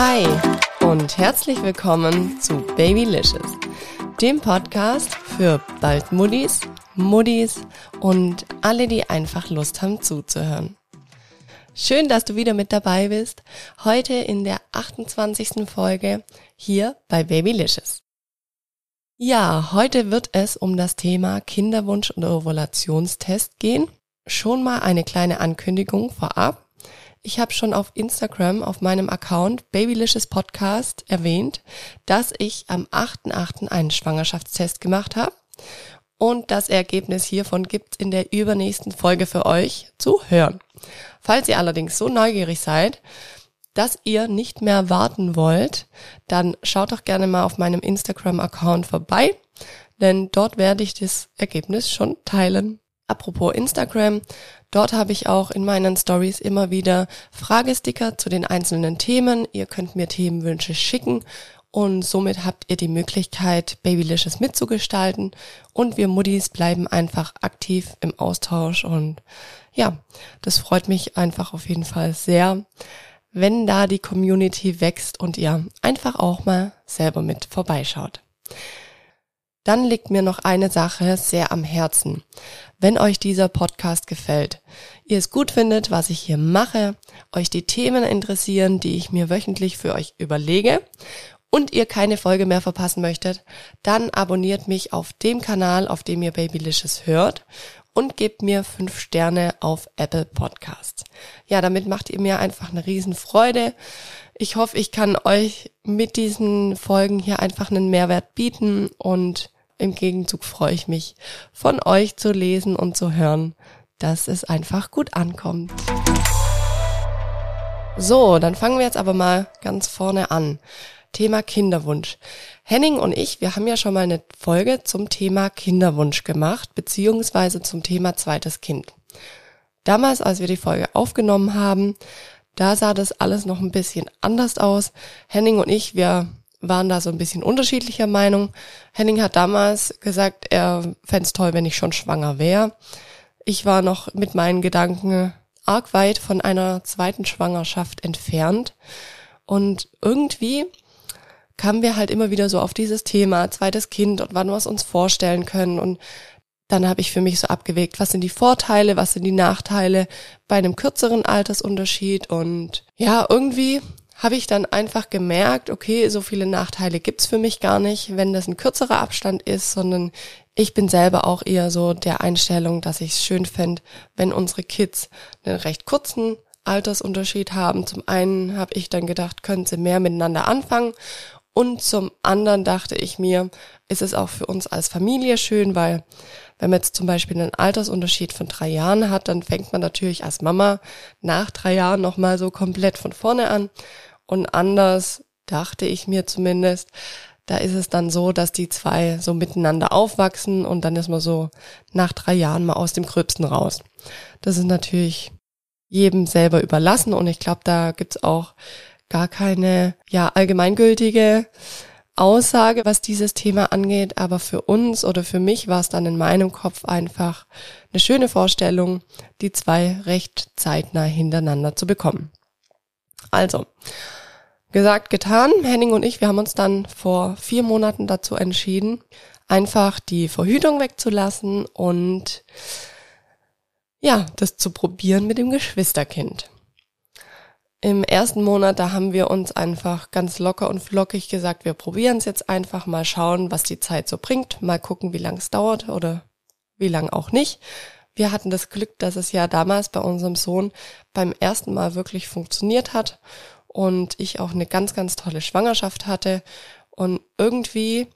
Hi 0.00 0.24
und 0.86 1.18
herzlich 1.18 1.60
willkommen 1.60 2.40
zu 2.40 2.58
Babylicious, 2.76 3.58
dem 4.20 4.38
Podcast 4.38 5.12
für 5.12 5.60
bald 5.80 6.12
Muddis, 6.12 6.60
Muddis 6.94 7.62
und 7.98 8.46
alle, 8.60 8.86
die 8.86 9.10
einfach 9.10 9.50
Lust 9.50 9.82
haben 9.82 10.00
zuzuhören. 10.00 10.76
Schön, 11.74 12.08
dass 12.08 12.24
du 12.24 12.36
wieder 12.36 12.54
mit 12.54 12.72
dabei 12.72 13.08
bist, 13.08 13.42
heute 13.82 14.14
in 14.14 14.44
der 14.44 14.60
28. 14.70 15.68
Folge 15.68 16.22
hier 16.54 16.94
bei 17.08 17.24
Babylicious. 17.24 18.04
Ja, 19.16 19.72
heute 19.72 20.12
wird 20.12 20.30
es 20.30 20.56
um 20.56 20.76
das 20.76 20.94
Thema 20.94 21.40
Kinderwunsch 21.40 22.12
und 22.12 22.24
Ovulationstest 22.24 23.58
gehen. 23.58 23.88
Schon 24.28 24.62
mal 24.62 24.78
eine 24.78 25.02
kleine 25.02 25.40
Ankündigung 25.40 26.12
vorab. 26.12 26.67
Ich 27.28 27.38
habe 27.38 27.52
schon 27.52 27.74
auf 27.74 27.90
Instagram 27.92 28.62
auf 28.62 28.80
meinem 28.80 29.10
Account 29.10 29.70
Babylicious 29.70 30.26
Podcast 30.26 31.04
erwähnt, 31.08 31.62
dass 32.06 32.32
ich 32.38 32.64
am 32.68 32.86
8.8. 32.86 33.68
einen 33.68 33.90
Schwangerschaftstest 33.90 34.80
gemacht 34.80 35.14
habe. 35.14 35.34
Und 36.16 36.50
das 36.50 36.70
Ergebnis 36.70 37.24
hiervon 37.24 37.64
gibt's 37.64 37.98
in 37.98 38.10
der 38.10 38.32
übernächsten 38.32 38.92
Folge 38.92 39.26
für 39.26 39.44
euch 39.44 39.92
zu 39.98 40.22
hören. 40.28 40.60
Falls 41.20 41.48
ihr 41.48 41.58
allerdings 41.58 41.98
so 41.98 42.08
neugierig 42.08 42.60
seid, 42.60 43.02
dass 43.74 43.98
ihr 44.04 44.26
nicht 44.26 44.62
mehr 44.62 44.88
warten 44.88 45.36
wollt, 45.36 45.86
dann 46.28 46.56
schaut 46.62 46.92
doch 46.92 47.04
gerne 47.04 47.26
mal 47.26 47.44
auf 47.44 47.58
meinem 47.58 47.80
Instagram-Account 47.80 48.86
vorbei, 48.86 49.36
denn 49.98 50.30
dort 50.32 50.56
werde 50.56 50.82
ich 50.82 50.94
das 50.94 51.28
Ergebnis 51.36 51.92
schon 51.92 52.16
teilen. 52.24 52.80
Apropos 53.08 53.54
Instagram, 53.54 54.20
dort 54.70 54.92
habe 54.92 55.12
ich 55.12 55.26
auch 55.26 55.50
in 55.50 55.64
meinen 55.64 55.96
Stories 55.96 56.40
immer 56.40 56.70
wieder 56.70 57.08
Fragesticker 57.32 58.18
zu 58.18 58.28
den 58.28 58.44
einzelnen 58.44 58.98
Themen. 58.98 59.48
Ihr 59.52 59.66
könnt 59.66 59.96
mir 59.96 60.08
Themenwünsche 60.08 60.74
schicken 60.74 61.24
und 61.70 62.02
somit 62.02 62.44
habt 62.44 62.64
ihr 62.68 62.76
die 62.76 62.88
Möglichkeit, 62.88 63.78
Babylicious 63.82 64.40
mitzugestalten 64.40 65.32
und 65.72 65.96
wir 65.96 66.08
Muddis 66.08 66.48
bleiben 66.48 66.86
einfach 66.86 67.34
aktiv 67.40 67.96
im 68.00 68.18
Austausch 68.18 68.84
und 68.84 69.22
ja, 69.72 69.96
das 70.42 70.58
freut 70.58 70.88
mich 70.88 71.16
einfach 71.16 71.54
auf 71.54 71.68
jeden 71.68 71.84
Fall 71.84 72.14
sehr, 72.14 72.64
wenn 73.32 73.66
da 73.66 73.86
die 73.86 73.98
Community 73.98 74.80
wächst 74.80 75.20
und 75.20 75.38
ihr 75.38 75.64
einfach 75.82 76.16
auch 76.16 76.44
mal 76.44 76.72
selber 76.86 77.22
mit 77.22 77.46
vorbeischaut. 77.46 78.20
Dann 79.68 79.84
liegt 79.84 80.10
mir 80.10 80.22
noch 80.22 80.38
eine 80.38 80.70
Sache 80.70 81.18
sehr 81.18 81.52
am 81.52 81.62
Herzen. 81.62 82.22
Wenn 82.78 82.96
euch 82.96 83.18
dieser 83.18 83.50
Podcast 83.50 84.06
gefällt, 84.06 84.62
ihr 85.04 85.18
es 85.18 85.28
gut 85.28 85.50
findet, 85.50 85.90
was 85.90 86.08
ich 86.08 86.20
hier 86.20 86.38
mache, 86.38 86.96
euch 87.36 87.50
die 87.50 87.66
Themen 87.66 88.02
interessieren, 88.02 88.80
die 88.80 88.96
ich 88.96 89.12
mir 89.12 89.28
wöchentlich 89.28 89.76
für 89.76 89.92
euch 89.92 90.14
überlege 90.16 90.80
und 91.50 91.74
ihr 91.74 91.84
keine 91.84 92.16
Folge 92.16 92.46
mehr 92.46 92.62
verpassen 92.62 93.02
möchtet, 93.02 93.44
dann 93.82 94.08
abonniert 94.08 94.68
mich 94.68 94.94
auf 94.94 95.12
dem 95.12 95.42
Kanal, 95.42 95.86
auf 95.86 96.02
dem 96.02 96.22
ihr 96.22 96.32
Babylicious 96.32 97.06
hört 97.06 97.44
und 97.92 98.16
gebt 98.16 98.40
mir 98.40 98.64
fünf 98.64 98.98
Sterne 98.98 99.54
auf 99.60 99.90
Apple 99.96 100.24
Podcasts. 100.24 101.04
Ja, 101.44 101.60
damit 101.60 101.86
macht 101.86 102.08
ihr 102.08 102.22
mir 102.22 102.38
einfach 102.38 102.70
eine 102.70 102.86
Riesenfreude. 102.86 103.74
Ich 104.34 104.56
hoffe, 104.56 104.78
ich 104.78 104.92
kann 104.92 105.18
euch 105.24 105.72
mit 105.82 106.16
diesen 106.16 106.74
Folgen 106.74 107.18
hier 107.18 107.40
einfach 107.40 107.70
einen 107.70 107.90
Mehrwert 107.90 108.34
bieten 108.34 108.88
und 108.96 109.50
im 109.78 109.94
Gegenzug 109.94 110.44
freue 110.44 110.74
ich 110.74 110.88
mich, 110.88 111.14
von 111.52 111.80
euch 111.84 112.16
zu 112.16 112.32
lesen 112.32 112.76
und 112.76 112.96
zu 112.96 113.12
hören, 113.12 113.54
dass 113.98 114.28
es 114.28 114.44
einfach 114.44 114.90
gut 114.90 115.14
ankommt. 115.14 115.72
So, 117.96 118.38
dann 118.38 118.54
fangen 118.54 118.78
wir 118.78 118.84
jetzt 118.84 118.96
aber 118.96 119.14
mal 119.14 119.48
ganz 119.60 119.88
vorne 119.88 120.30
an. 120.30 120.58
Thema 121.12 121.42
Kinderwunsch. 121.42 122.18
Henning 122.62 122.98
und 122.98 123.16
ich, 123.16 123.40
wir 123.40 123.56
haben 123.56 123.66
ja 123.66 123.76
schon 123.76 123.94
mal 123.94 124.02
eine 124.02 124.22
Folge 124.38 124.84
zum 124.84 125.08
Thema 125.08 125.50
Kinderwunsch 125.50 126.22
gemacht, 126.22 126.74
beziehungsweise 126.74 127.62
zum 127.62 127.82
Thema 127.82 128.14
zweites 128.14 128.60
Kind. 128.60 128.92
Damals, 129.84 130.20
als 130.20 130.38
wir 130.38 130.46
die 130.46 130.56
Folge 130.56 130.88
aufgenommen 130.92 131.54
haben, 131.54 131.96
da 132.54 132.76
sah 132.76 132.92
das 132.92 133.12
alles 133.12 133.46
noch 133.46 133.60
ein 133.60 133.70
bisschen 133.70 134.10
anders 134.20 134.58
aus. 134.58 134.92
Henning 135.28 135.58
und 135.58 135.68
ich, 135.68 135.94
wir 135.94 136.28
waren 136.60 136.88
da 136.88 137.00
so 137.00 137.10
ein 137.10 137.18
bisschen 137.18 137.42
unterschiedlicher 137.42 138.06
Meinung. 138.06 138.50
Henning 138.92 139.22
hat 139.22 139.36
damals 139.36 139.98
gesagt, 140.00 140.46
er 140.50 140.94
fände 141.04 141.24
es 141.24 141.32
toll, 141.32 141.52
wenn 141.52 141.66
ich 141.66 141.76
schon 141.76 141.92
schwanger 141.92 142.38
wäre. 142.38 142.72
Ich 143.44 143.64
war 143.64 143.82
noch 143.82 144.12
mit 144.14 144.34
meinen 144.34 144.62
Gedanken 144.62 145.32
arg 145.64 145.92
weit 145.92 146.18
von 146.18 146.40
einer 146.40 146.82
zweiten 146.84 147.24
Schwangerschaft 147.24 148.04
entfernt. 148.04 148.74
Und 149.46 149.88
irgendwie 150.02 150.66
kamen 151.56 151.82
wir 151.82 151.96
halt 151.96 152.10
immer 152.10 152.30
wieder 152.30 152.48
so 152.48 152.60
auf 152.60 152.74
dieses 152.74 153.04
Thema, 153.04 153.50
zweites 153.50 153.90
Kind 153.90 154.20
und 154.20 154.34
wann 154.34 154.48
wir 154.48 154.56
es 154.56 154.66
uns 154.66 154.82
vorstellen 154.82 155.44
können. 155.44 155.78
Und 155.78 155.98
dann 156.68 156.88
habe 156.88 157.00
ich 157.00 157.12
für 157.12 157.20
mich 157.20 157.40
so 157.40 157.48
abgewegt, 157.48 158.00
was 158.00 158.10
sind 158.10 158.20
die 158.22 158.28
Vorteile, 158.28 158.96
was 158.96 159.14
sind 159.14 159.24
die 159.24 159.32
Nachteile 159.32 160.06
bei 160.48 160.56
einem 160.56 160.76
kürzeren 160.76 161.24
Altersunterschied. 161.24 162.30
Und 162.30 162.84
ja, 162.96 163.26
irgendwie 163.28 163.80
habe 164.18 164.34
ich 164.34 164.48
dann 164.48 164.66
einfach 164.66 165.10
gemerkt, 165.10 165.70
okay, 165.70 166.08
so 166.08 166.20
viele 166.20 166.44
Nachteile 166.44 166.98
gibt's 166.98 167.26
für 167.26 167.38
mich 167.38 167.60
gar 167.60 167.78
nicht, 167.78 168.16
wenn 168.16 168.32
das 168.32 168.48
ein 168.48 168.56
kürzerer 168.56 168.98
Abstand 168.98 169.42
ist, 169.42 169.72
sondern 169.72 170.10
ich 170.56 170.74
bin 170.74 170.88
selber 170.88 171.24
auch 171.24 171.42
eher 171.46 171.70
so 171.70 171.94
der 171.94 172.20
Einstellung, 172.20 172.80
dass 172.80 173.00
ich 173.00 173.12
es 173.12 173.24
schön 173.24 173.46
fände, 173.46 173.80
wenn 174.16 174.32
unsere 174.32 174.64
Kids 174.64 175.08
einen 175.44 175.56
recht 175.56 175.84
kurzen 175.84 176.36
Altersunterschied 176.64 177.52
haben. 177.52 177.86
Zum 177.86 178.02
einen 178.06 178.56
habe 178.56 178.74
ich 178.74 178.90
dann 178.90 179.06
gedacht, 179.06 179.44
können 179.44 179.66
sie 179.66 179.76
mehr 179.76 180.00
miteinander 180.00 180.48
anfangen 180.48 180.94
und 181.58 181.82
zum 181.82 182.12
anderen 182.22 182.62
dachte 182.62 182.94
ich 182.94 183.18
mir, 183.18 183.50
ist 183.88 184.00
es 184.00 184.14
auch 184.14 184.28
für 184.28 184.46
uns 184.46 184.68
als 184.68 184.86
Familie 184.86 185.36
schön, 185.36 185.74
weil 185.74 186.04
wenn 186.60 186.70
man 186.70 186.78
jetzt 186.78 186.94
zum 186.94 187.08
Beispiel 187.08 187.36
einen 187.36 187.52
Altersunterschied 187.52 188.32
von 188.32 188.46
drei 188.46 188.68
Jahren 188.68 189.10
hat, 189.10 189.26
dann 189.26 189.42
fängt 189.42 189.72
man 189.72 189.80
natürlich 189.80 190.22
als 190.22 190.40
Mama 190.40 190.78
nach 191.20 191.50
drei 191.50 191.74
Jahren 191.74 192.00
nochmal 192.00 192.38
so 192.38 192.52
komplett 192.52 192.96
von 192.96 193.12
vorne 193.12 193.50
an. 193.50 193.70
Und 194.28 194.54
anders 194.54 195.24
dachte 195.46 195.86
ich 195.86 196.06
mir 196.06 196.26
zumindest, 196.26 196.90
da 197.46 197.56
ist 197.56 197.72
es 197.72 197.88
dann 197.88 198.10
so, 198.10 198.32
dass 198.32 198.52
die 198.52 198.68
zwei 198.68 199.18
so 199.18 199.32
miteinander 199.32 199.92
aufwachsen 199.92 200.66
und 200.66 200.82
dann 200.82 200.96
ist 200.96 201.08
man 201.08 201.20
so 201.20 201.48
nach 201.92 202.12
drei 202.12 202.34
Jahren 202.34 202.66
mal 202.66 202.74
aus 202.74 202.92
dem 202.92 203.06
Gröbsten 203.06 203.46
raus. 203.46 203.80
Das 204.42 204.58
ist 204.58 204.66
natürlich 204.66 205.32
jedem 205.88 206.26
selber 206.26 206.62
überlassen 206.62 207.14
und 207.14 207.26
ich 207.26 207.38
glaube, 207.38 207.62
da 207.64 207.92
gibt's 207.92 208.22
auch 208.22 208.54
gar 209.08 209.28
keine 209.28 209.94
ja 210.10 210.28
allgemeingültige 210.28 211.46
Aussage, 212.16 212.84
was 212.84 213.00
dieses 213.00 213.32
Thema 213.32 213.72
angeht, 213.72 214.18
aber 214.18 214.40
für 214.40 214.60
uns 214.62 215.04
oder 215.04 215.24
für 215.24 215.40
mich 215.40 215.68
war 215.68 215.80
es 215.80 215.88
dann 215.88 216.04
in 216.04 216.18
meinem 216.18 216.52
Kopf 216.52 216.84
einfach 216.84 217.46
eine 217.92 218.00
schöne 218.00 218.28
Vorstellung, 218.28 219.00
die 219.40 219.52
zwei 219.52 220.00
recht 220.04 220.50
zeitnah 220.56 221.04
hintereinander 221.04 221.76
zu 221.76 221.86
bekommen. 221.86 222.30
Also, 223.30 223.66
Gesagt, 224.70 225.08
getan. 225.08 225.50
Henning 225.62 225.92
und 225.92 226.04
ich, 226.04 226.20
wir 226.20 226.28
haben 226.28 226.38
uns 226.38 226.52
dann 226.52 226.84
vor 226.86 227.36
vier 227.36 227.62
Monaten 227.62 228.06
dazu 228.06 228.34
entschieden, 228.34 229.02
einfach 229.46 229.98
die 229.98 230.28
Verhütung 230.28 230.78
wegzulassen 230.78 231.64
und 231.64 232.44
ja, 234.00 234.26
das 234.36 234.58
zu 234.58 234.70
probieren 234.70 235.26
mit 235.26 235.38
dem 235.38 235.50
Geschwisterkind. 235.50 236.50
Im 237.80 238.04
ersten 238.04 238.42
Monat, 238.42 238.78
da 238.78 238.92
haben 238.92 239.12
wir 239.12 239.30
uns 239.30 239.52
einfach 239.52 240.10
ganz 240.10 240.38
locker 240.38 240.68
und 240.68 240.80
flockig 240.80 241.30
gesagt, 241.30 241.64
wir 241.64 241.74
probieren 241.74 242.18
es 242.18 242.26
jetzt 242.26 242.50
einfach, 242.50 242.86
mal 242.86 243.04
schauen, 243.04 243.50
was 243.50 243.62
die 243.62 243.80
Zeit 243.80 244.08
so 244.08 244.18
bringt, 244.18 244.60
mal 244.60 244.78
gucken, 244.78 245.12
wie 245.14 245.18
lang 245.18 245.38
es 245.38 245.50
dauert 245.50 245.88
oder 245.88 246.24
wie 246.76 246.88
lang 246.88 247.08
auch 247.08 247.32
nicht. 247.32 247.60
Wir 248.14 248.32
hatten 248.32 248.50
das 248.50 248.68
Glück, 248.68 248.98
dass 248.98 249.16
es 249.16 249.32
ja 249.32 249.46
damals 249.46 249.88
bei 249.90 250.00
unserem 250.00 250.34
Sohn 250.34 250.72
beim 251.14 251.32
ersten 251.38 251.72
Mal 251.72 251.94
wirklich 251.94 252.28
funktioniert 252.28 252.92
hat 252.92 253.20
und 253.78 254.18
ich 254.18 254.40
auch 254.40 254.50
eine 254.50 254.66
ganz, 254.66 254.92
ganz 254.92 255.14
tolle 255.14 255.40
Schwangerschaft 255.40 256.08
hatte. 256.08 256.42
Und 256.90 257.20
irgendwie 257.38 258.08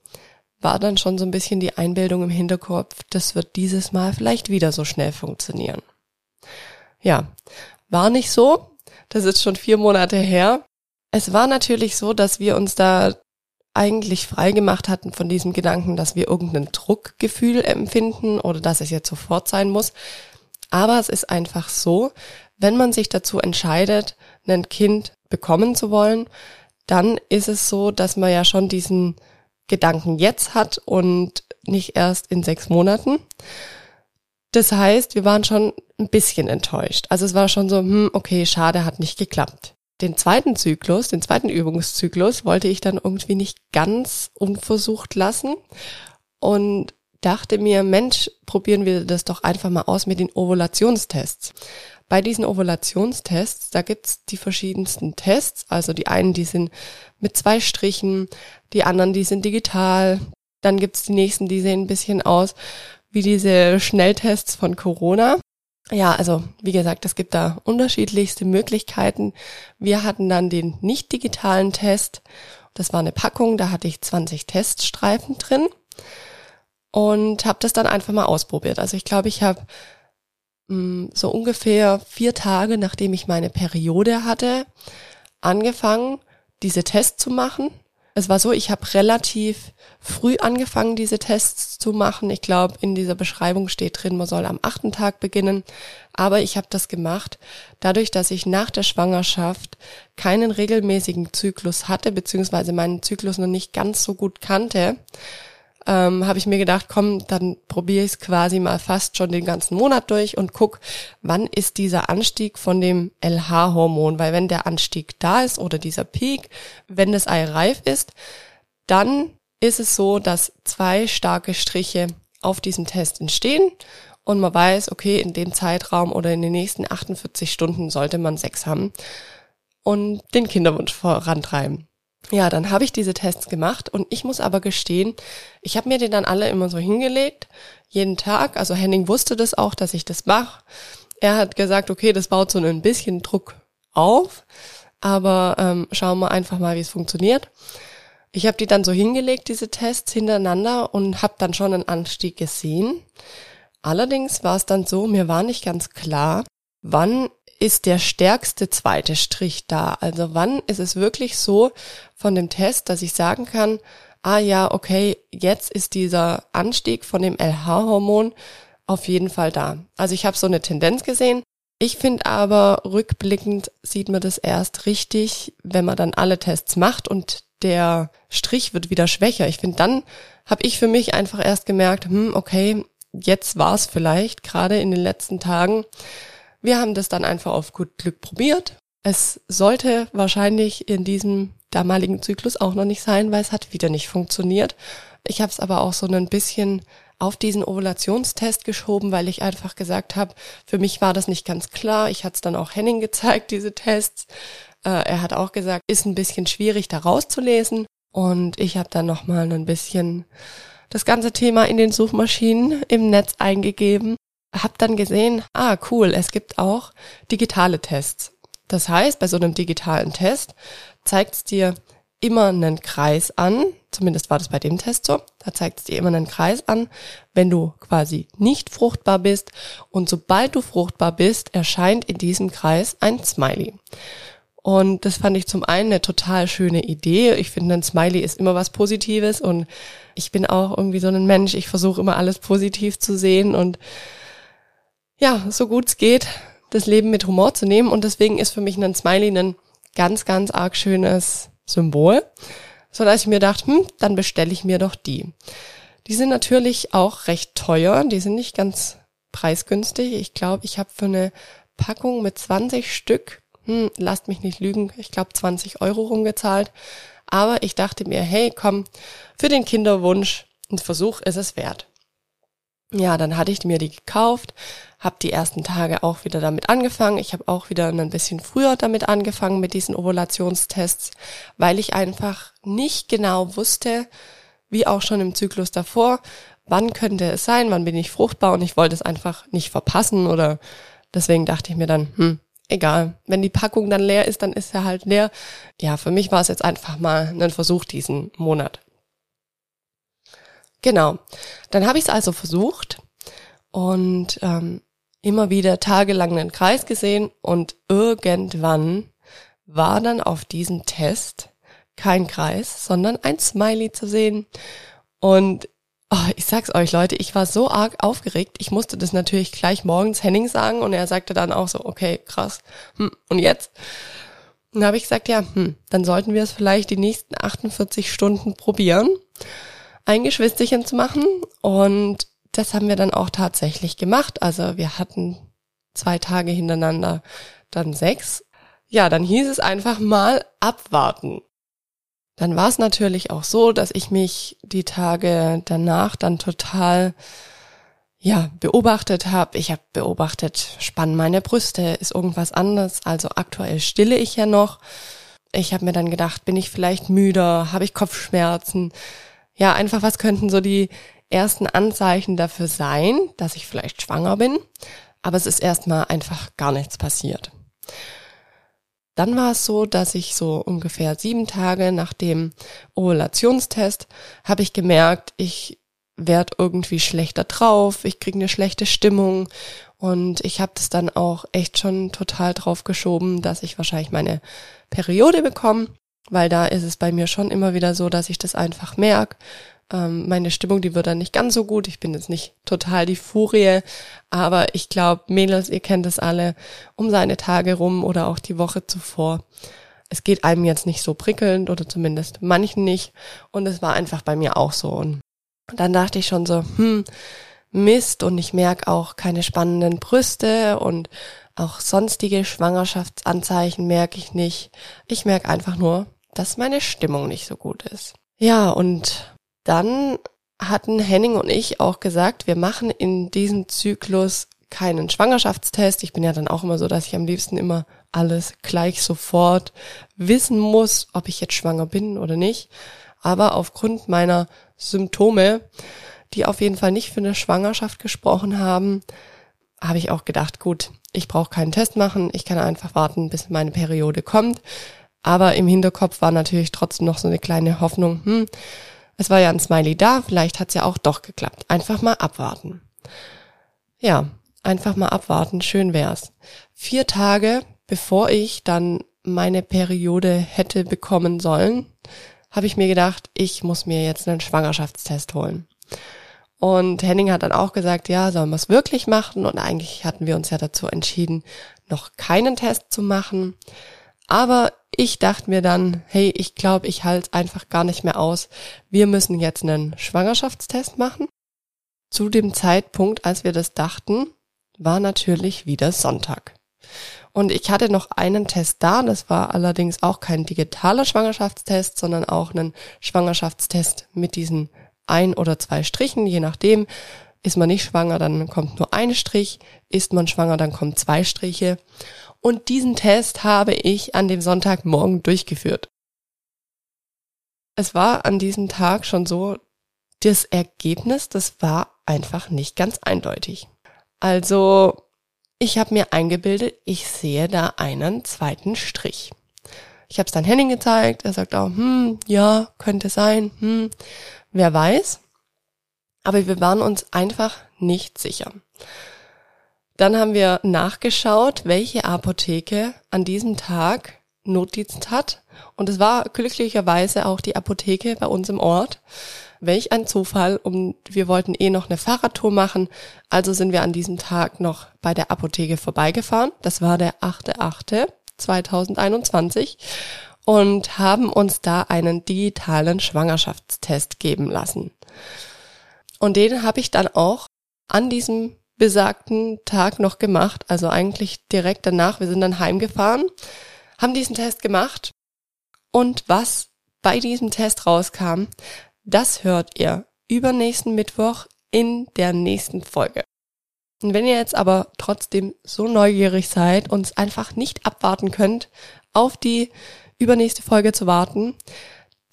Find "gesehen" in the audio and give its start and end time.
152.37-153.01, 171.03-171.43, 214.95-215.43, 306.85-307.31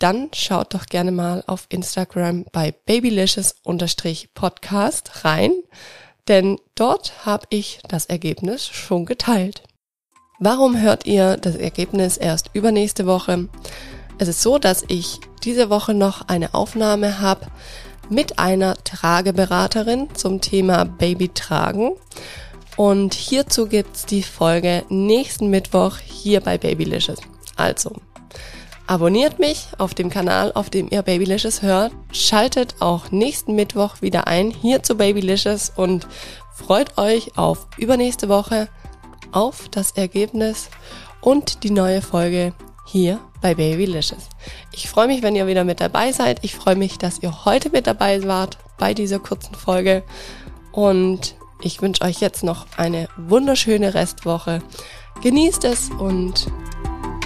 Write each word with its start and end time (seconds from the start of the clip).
dann 0.01 0.31
schaut 0.35 0.75
doch 0.75 0.87
gerne 0.87 1.13
mal 1.13 1.45
auf 1.47 1.67
Instagram 1.69 2.45
bei 2.51 2.73
babylicious-podcast 2.73 5.25
rein, 5.25 5.53
denn 6.31 6.59
dort 6.77 7.27
habe 7.27 7.45
ich 7.51 7.81
das 7.89 8.07
Ergebnis 8.07 8.67
schon 8.67 9.05
geteilt. 9.05 9.65
Warum 10.39 10.81
hört 10.81 11.05
ihr 11.05 11.37
das 11.37 11.57
Ergebnis 11.57 12.17
erst 12.17 12.51
übernächste 12.55 13.05
Woche? 13.05 13.49
Es 14.19 14.29
ist 14.29 14.41
so, 14.41 14.59
dass 14.59 14.85
ich 14.87 15.19
diese 15.43 15.71
Woche 15.71 15.93
noch 15.93 16.29
eine 16.29 16.55
Aufnahme 16.55 17.21
habe 17.21 17.49
mit 18.09 18.39
einer 18.39 18.77
Trageberaterin 18.85 20.15
zum 20.15 20.41
Thema 20.41 20.85
Babytragen. 20.85 21.97
Und 22.77 23.15
hierzu 23.15 23.67
gibt's 23.67 24.07
die 24.07 24.23
Folge 24.23 24.85
nächsten 24.89 25.51
Mittwoch 25.51 25.99
hier 25.99 26.41
bei 26.41 26.59
Babylicious. 26.59 27.19
Also, 27.57 27.97
abonniert 28.91 29.39
mich 29.39 29.69
auf 29.79 29.95
dem 29.95 30.11
Kanal, 30.11 30.51
auf 30.53 30.69
dem 30.69 30.89
ihr 30.91 31.03
Babylicious 31.03 31.63
hört. 31.63 31.93
Schaltet 32.11 32.75
auch 32.81 33.13
nächsten 33.13 33.55
Mittwoch 33.55 34.03
wieder 34.03 34.27
ein 34.27 34.51
hier 34.51 34.83
zu 34.83 34.97
Babylicious 34.97 35.71
und 35.77 36.09
freut 36.53 36.99
euch 36.99 37.39
auf 37.39 37.69
übernächste 37.79 38.29
Woche, 38.29 38.69
auf 39.31 39.69
das 39.69 39.93
Ergebnis 39.93 40.71
und 41.21 41.63
die 41.63 41.71
neue 41.71 42.03
Folge 42.03 42.53
hier 42.85 43.21
bei 43.41 43.55
Babylicious. 43.55 44.29
Ich 44.73 44.91
freue 44.91 45.07
mich, 45.07 45.23
wenn 45.23 45.37
ihr 45.37 45.47
wieder 45.47 45.63
mit 45.63 45.81
dabei 45.81 46.11
seid. 46.11 46.41
Ich 46.43 46.57
freue 46.57 46.75
mich, 46.75 46.99
dass 46.99 47.23
ihr 47.23 47.45
heute 47.45 47.71
mit 47.71 47.87
dabei 47.87 48.25
wart 48.25 48.59
bei 48.77 48.93
dieser 48.93 49.21
kurzen 49.21 49.55
Folge. 49.55 50.03
Und 50.73 51.37
ich 51.63 51.81
wünsche 51.81 52.03
euch 52.03 52.21
jetzt 52.21 52.43
noch 52.43 52.67
eine 52.77 53.07
wunderschöne 53.17 53.95
Restwoche. 53.95 54.63
genießt 55.23 55.63
es 55.63 55.91
und 55.91 56.49